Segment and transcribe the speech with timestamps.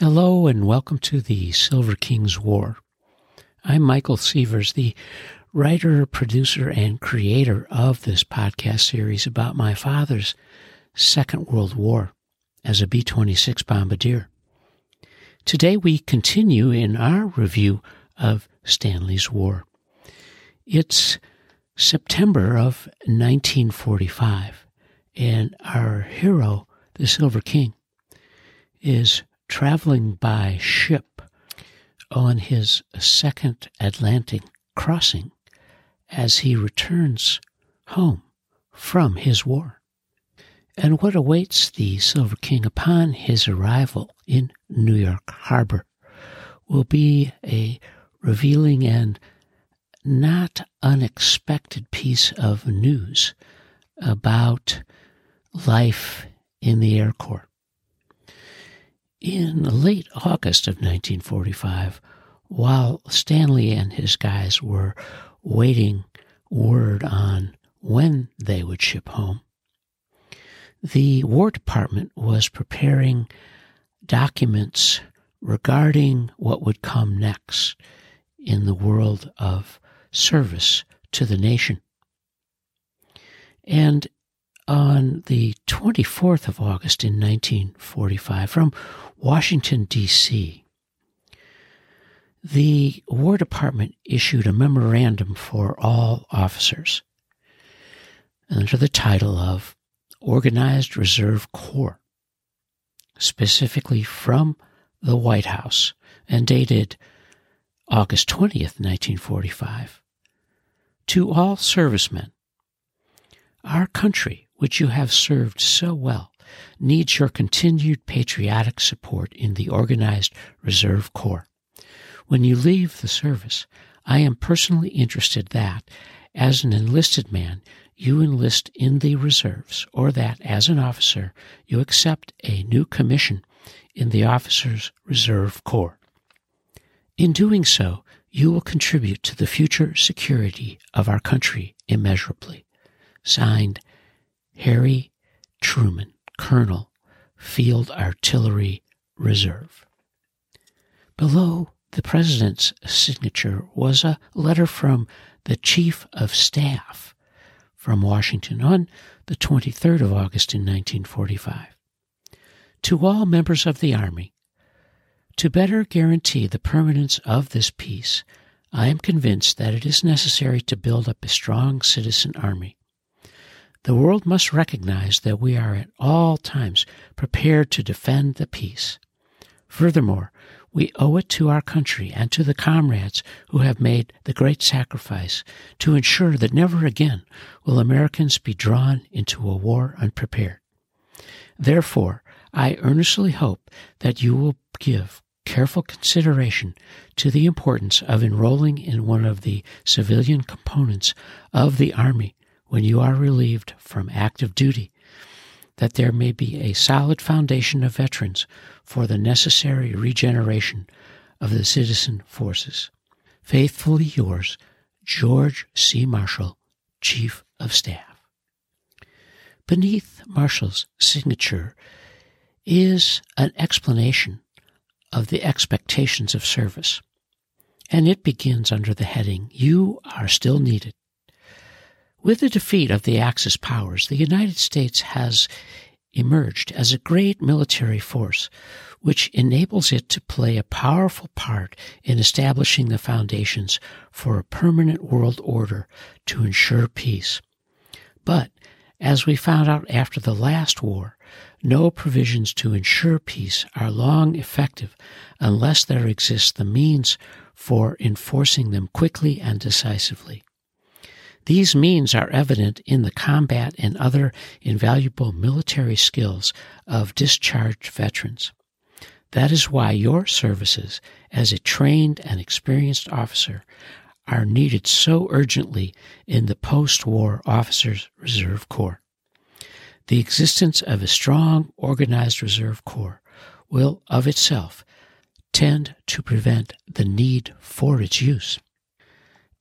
[0.00, 2.78] Hello and welcome to the Silver Kings War.
[3.64, 4.92] I'm Michael Sievers, the
[5.52, 10.34] writer, producer, and creator of this podcast series about my father's
[10.96, 12.12] Second World War
[12.64, 14.28] as a B 26 bombardier.
[15.44, 17.80] Today we continue in our review
[18.18, 19.62] of Stanley's War.
[20.66, 21.20] It's
[21.76, 24.66] September of 1945,
[25.14, 27.74] and our hero, the Silver King,
[28.82, 31.22] is traveling by ship
[32.10, 34.42] on his second Atlantic
[34.76, 35.32] crossing
[36.10, 37.40] as he returns
[37.88, 38.22] home
[38.72, 39.80] from his war.
[40.76, 45.86] And what awaits the Silver King upon his arrival in New York Harbor
[46.68, 47.78] will be a
[48.22, 49.20] revealing and
[50.04, 53.34] not unexpected piece of news
[53.98, 54.82] about
[55.66, 56.26] life
[56.60, 57.48] in the Air Corps.
[59.24, 61.98] In late August of 1945,
[62.48, 64.94] while Stanley and his guys were
[65.42, 66.04] waiting
[66.50, 69.40] word on when they would ship home,
[70.82, 73.26] the War Department was preparing
[74.04, 75.00] documents
[75.40, 77.76] regarding what would come next
[78.38, 81.80] in the world of service to the nation.
[83.66, 84.06] And
[84.66, 88.72] on the 24th of August in 1945, from
[89.16, 90.64] Washington, D.C.,
[92.42, 97.02] the War Department issued a memorandum for all officers
[98.50, 99.74] under the title of
[100.20, 102.00] Organized Reserve Corps,
[103.18, 104.56] specifically from
[105.00, 105.94] the White House
[106.28, 106.96] and dated
[107.88, 110.02] August 20th, 1945.
[111.08, 112.32] To all servicemen,
[113.62, 116.32] our country, which you have served so well,
[116.80, 121.46] needs your continued patriotic support in the organized Reserve Corps.
[122.28, 123.66] When you leave the service,
[124.06, 125.90] I am personally interested that,
[126.34, 127.60] as an enlisted man,
[127.94, 131.34] you enlist in the reserves, or that, as an officer,
[131.66, 133.44] you accept a new commission
[133.94, 135.98] in the Officers Reserve Corps.
[137.18, 142.64] In doing so, you will contribute to the future security of our country immeasurably.
[143.22, 143.80] Signed,
[144.56, 145.12] Harry
[145.60, 146.14] Truman.
[146.38, 146.90] Colonel,
[147.36, 148.82] Field Artillery
[149.16, 149.86] Reserve.
[151.16, 155.06] Below the President's signature was a letter from
[155.44, 157.14] the Chief of Staff
[157.76, 158.88] from Washington on
[159.26, 161.76] the 23rd of August in 1945.
[162.82, 164.34] To all members of the Army,
[165.36, 168.24] to better guarantee the permanence of this peace,
[168.72, 172.76] I am convinced that it is necessary to build up a strong citizen army
[173.84, 176.86] the world must recognize that we are at all times
[177.16, 178.98] prepared to defend the peace.
[179.68, 180.32] Furthermore,
[180.72, 184.62] we owe it to our country and to the comrades who have made the great
[184.62, 185.44] sacrifice
[185.78, 187.24] to ensure that never again
[187.64, 190.58] will Americans be drawn into a war unprepared.
[191.58, 192.22] Therefore,
[192.52, 193.70] I earnestly hope
[194.00, 196.74] that you will give careful consideration
[197.16, 201.14] to the importance of enrolling in one of the civilian components
[201.52, 202.34] of the Army
[202.74, 204.90] when you are relieved from active duty,
[205.76, 208.48] that there may be a solid foundation of veterans
[208.82, 210.84] for the necessary regeneration
[211.40, 212.90] of the citizen forces.
[213.44, 214.58] Faithfully yours,
[215.04, 216.04] George C.
[216.04, 216.58] Marshall,
[217.00, 218.20] Chief of Staff.
[219.68, 221.76] Beneath Marshall's signature
[222.66, 224.40] is an explanation
[225.12, 227.00] of the expectations of service,
[227.88, 230.92] and it begins under the heading, You are still needed.
[232.24, 235.46] With the defeat of the Axis powers, the United States has
[236.14, 238.48] emerged as a great military force,
[239.00, 243.78] which enables it to play a powerful part in establishing the foundations
[244.10, 245.86] for a permanent world order
[246.24, 247.42] to ensure peace.
[248.24, 248.50] But,
[248.98, 251.18] as we found out after the last war,
[251.62, 254.96] no provisions to ensure peace are long effective
[255.40, 257.18] unless there exists the means
[257.52, 260.42] for enforcing them quickly and decisively.
[261.46, 264.32] These means are evident in the combat and other
[264.62, 266.52] invaluable military skills
[266.86, 268.52] of discharged veterans.
[269.32, 271.00] That is why your services
[271.30, 273.64] as a trained and experienced officer
[274.26, 275.92] are needed so urgently
[276.26, 279.00] in the post-war Officers Reserve Corps.
[280.06, 283.20] The existence of a strong, organized Reserve Corps
[283.68, 284.84] will of itself
[285.52, 288.58] tend to prevent the need for its use.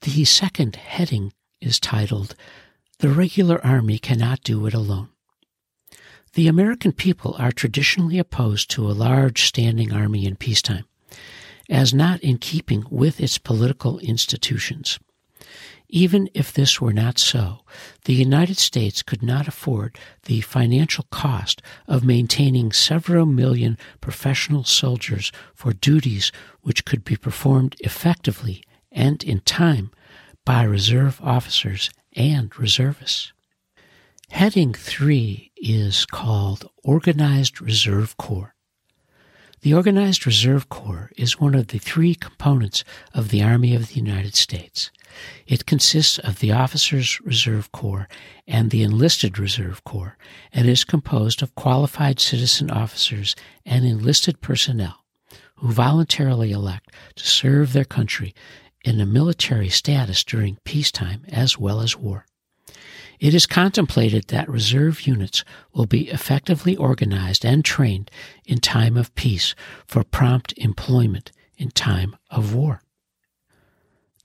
[0.02, 1.34] The second heading
[1.64, 2.36] is titled
[3.00, 5.10] The Regular Army Cannot Do It Alone.
[6.34, 10.86] The American people are traditionally opposed to a large standing army in peacetime,
[11.70, 15.00] as not in keeping with its political institutions.
[15.88, 17.60] Even if this were not so,
[18.06, 25.32] the United States could not afford the financial cost of maintaining several million professional soldiers
[25.54, 26.32] for duties
[26.62, 29.92] which could be performed effectively and in time
[30.46, 33.32] by reserve officers and reservists.
[34.30, 38.56] Heading 3 is called Organized Reserve Corps.
[39.62, 43.96] The Organized Reserve Corps is one of the three components of the Army of the
[43.96, 44.92] United States.
[45.48, 48.10] It consists of the Officers Reserve Corps
[48.46, 50.18] and the Enlisted Reserve Corps
[50.52, 53.36] and is composed of qualified citizen officers
[53.66, 55.06] and enlisted personnel
[55.58, 58.34] who voluntarily elect to serve their country
[58.84, 62.26] in a military status during peacetime as well as war.
[63.20, 68.12] It is contemplated that reserve units will be effectively organized and trained
[68.46, 69.56] in time of peace
[69.88, 72.82] for prompt employment in time of war.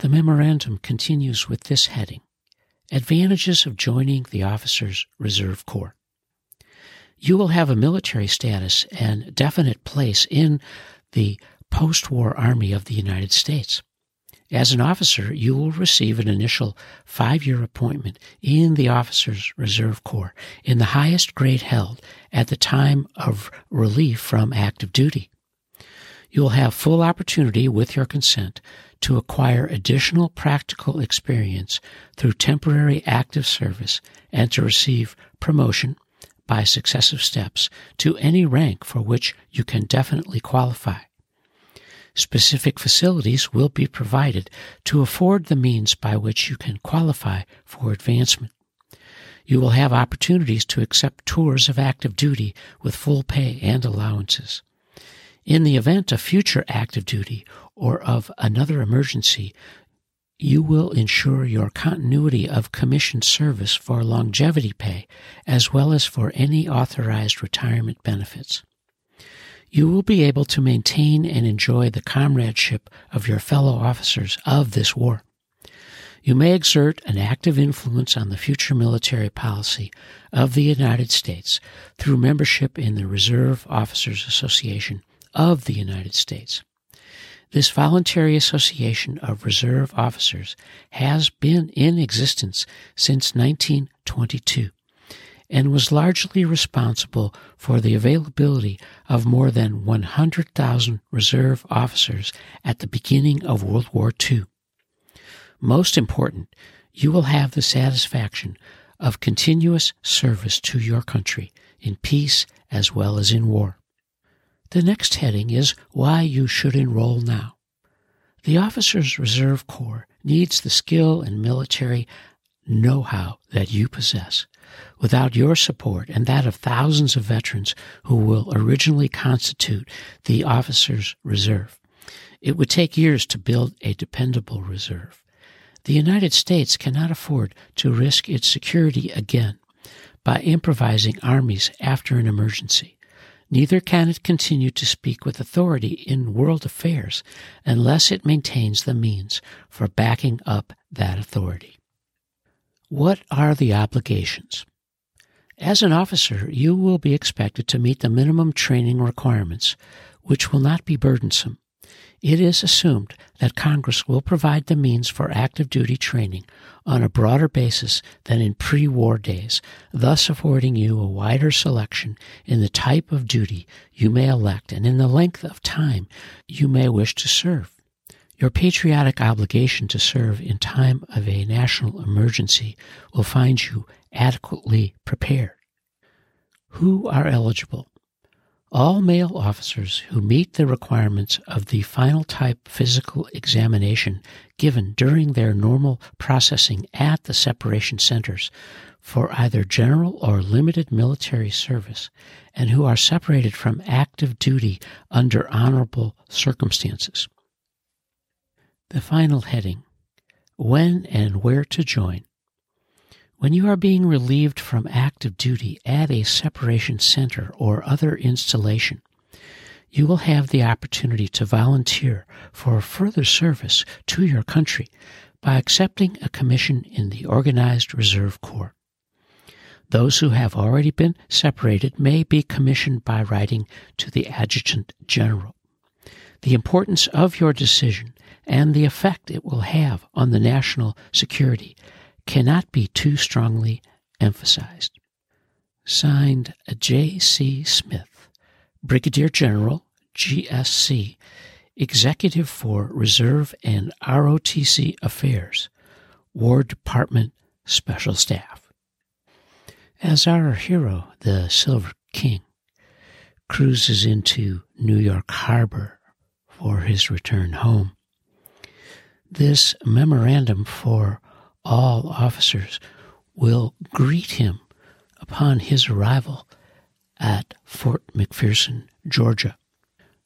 [0.00, 2.20] The memorandum continues with this heading
[2.90, 5.94] Advantages of joining the Officers Reserve Corps.
[7.18, 10.60] You will have a military status and definite place in
[11.12, 11.38] the
[11.70, 13.82] post war Army of the United States.
[14.50, 20.02] As an officer, you will receive an initial five year appointment in the Officers Reserve
[20.04, 20.34] Corps
[20.64, 22.00] in the highest grade held
[22.32, 25.30] at the time of relief from active duty.
[26.30, 28.60] You will have full opportunity, with your consent,
[29.00, 31.80] to acquire additional practical experience
[32.16, 34.00] through temporary active service
[34.32, 35.96] and to receive promotion
[36.46, 37.68] by successive steps
[37.98, 41.07] to any rank for which you can definitely qualify.
[42.18, 44.50] Specific facilities will be provided
[44.86, 48.52] to afford the means by which you can qualify for advancement.
[49.46, 54.62] You will have opportunities to accept tours of active duty with full pay and allowances.
[55.44, 59.54] In the event of future active duty or of another emergency,
[60.40, 65.06] you will ensure your continuity of commissioned service for longevity pay
[65.46, 68.64] as well as for any authorized retirement benefits.
[69.70, 74.72] You will be able to maintain and enjoy the comradeship of your fellow officers of
[74.72, 75.22] this war.
[76.22, 79.92] You may exert an active influence on the future military policy
[80.32, 81.60] of the United States
[81.96, 85.02] through membership in the Reserve Officers Association
[85.34, 86.62] of the United States.
[87.52, 90.54] This voluntary association of reserve officers
[90.90, 94.70] has been in existence since 1922
[95.50, 98.78] and was largely responsible for the availability
[99.08, 102.32] of more than 100,000 reserve officers
[102.64, 104.44] at the beginning of World War II.
[105.60, 106.54] Most important,
[106.92, 108.56] you will have the satisfaction
[109.00, 113.78] of continuous service to your country in peace as well as in war.
[114.70, 117.56] The next heading is Why You Should Enroll Now.
[118.44, 122.06] The Officers Reserve Corps needs the skill and military
[122.66, 124.46] know how that you possess.
[124.98, 127.74] Without your support and that of thousands of veterans
[128.04, 129.88] who will originally constitute
[130.24, 131.78] the Officers Reserve,
[132.40, 135.22] it would take years to build a dependable reserve.
[135.84, 139.58] The United States cannot afford to risk its security again
[140.24, 142.98] by improvising armies after an emergency.
[143.50, 147.22] Neither can it continue to speak with authority in world affairs
[147.64, 151.77] unless it maintains the means for backing up that authority.
[152.88, 154.64] What are the obligations?
[155.58, 159.76] As an officer, you will be expected to meet the minimum training requirements,
[160.22, 161.58] which will not be burdensome
[162.22, 166.44] it is assumed that Congress will provide the means for active duty training
[166.84, 172.18] on a broader basis than in pre war days, thus affording you a wider selection
[172.44, 176.08] in the type of duty you may elect and in the length of time
[176.48, 177.77] you may wish to serve.
[178.40, 182.76] Your patriotic obligation to serve in time of a national emergency
[183.12, 185.56] will find you adequately prepared.
[186.68, 187.88] Who are eligible?
[188.70, 194.22] All male officers who meet the requirements of the final type physical examination
[194.56, 198.52] given during their normal processing at the separation centers
[199.00, 202.08] for either general or limited military service
[202.54, 204.78] and who are separated from active duty
[205.10, 207.26] under honorable circumstances.
[208.90, 209.82] The final heading
[210.56, 212.24] When and Where to Join
[213.36, 219.02] when you are being relieved from active duty at a separation center or other installation,
[219.90, 224.88] you will have the opportunity to volunteer for further service to your country
[225.42, 228.74] by accepting a commission in the Organized Reserve Corps.
[229.90, 233.68] Those who have already been separated may be commissioned by writing
[233.98, 235.54] to the Adjutant General.
[236.40, 238.14] The importance of your decision
[238.48, 241.76] and the effect it will have on the national security
[242.26, 243.82] cannot be too strongly
[244.20, 244.98] emphasized.
[245.84, 247.62] Signed J.C.
[247.64, 248.28] Smith,
[248.82, 249.84] Brigadier General,
[250.16, 251.16] GSC,
[251.76, 255.68] Executive for Reserve and ROTC Affairs,
[256.34, 257.32] War Department
[257.64, 258.72] Special Staff.
[260.02, 262.40] As our hero, the Silver King,
[263.48, 266.00] cruises into New York Harbor
[266.48, 267.92] for his return home,
[269.30, 271.20] this memorandum for
[271.64, 272.80] all officers
[273.34, 274.60] will greet him
[275.20, 276.46] upon his arrival
[277.20, 279.56] at Fort McPherson, Georgia,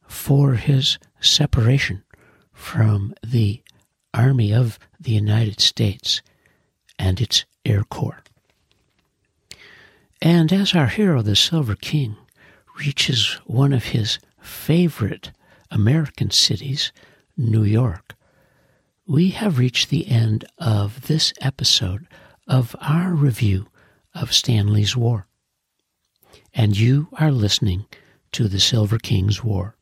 [0.07, 2.05] for his separation
[2.53, 3.63] from the
[4.15, 6.23] Army of the United States
[6.99, 8.23] and its Air Corps.
[10.21, 12.17] And as our hero, the Silver King,
[12.79, 15.33] reaches one of his favorite
[15.71, 16.93] American cities,
[17.37, 18.15] New York,
[19.07, 22.07] we have reached the end of this episode
[22.47, 23.67] of our review
[24.15, 25.27] of Stanley's War.
[26.55, 27.87] And you are listening
[28.33, 29.77] to the Silver King's War.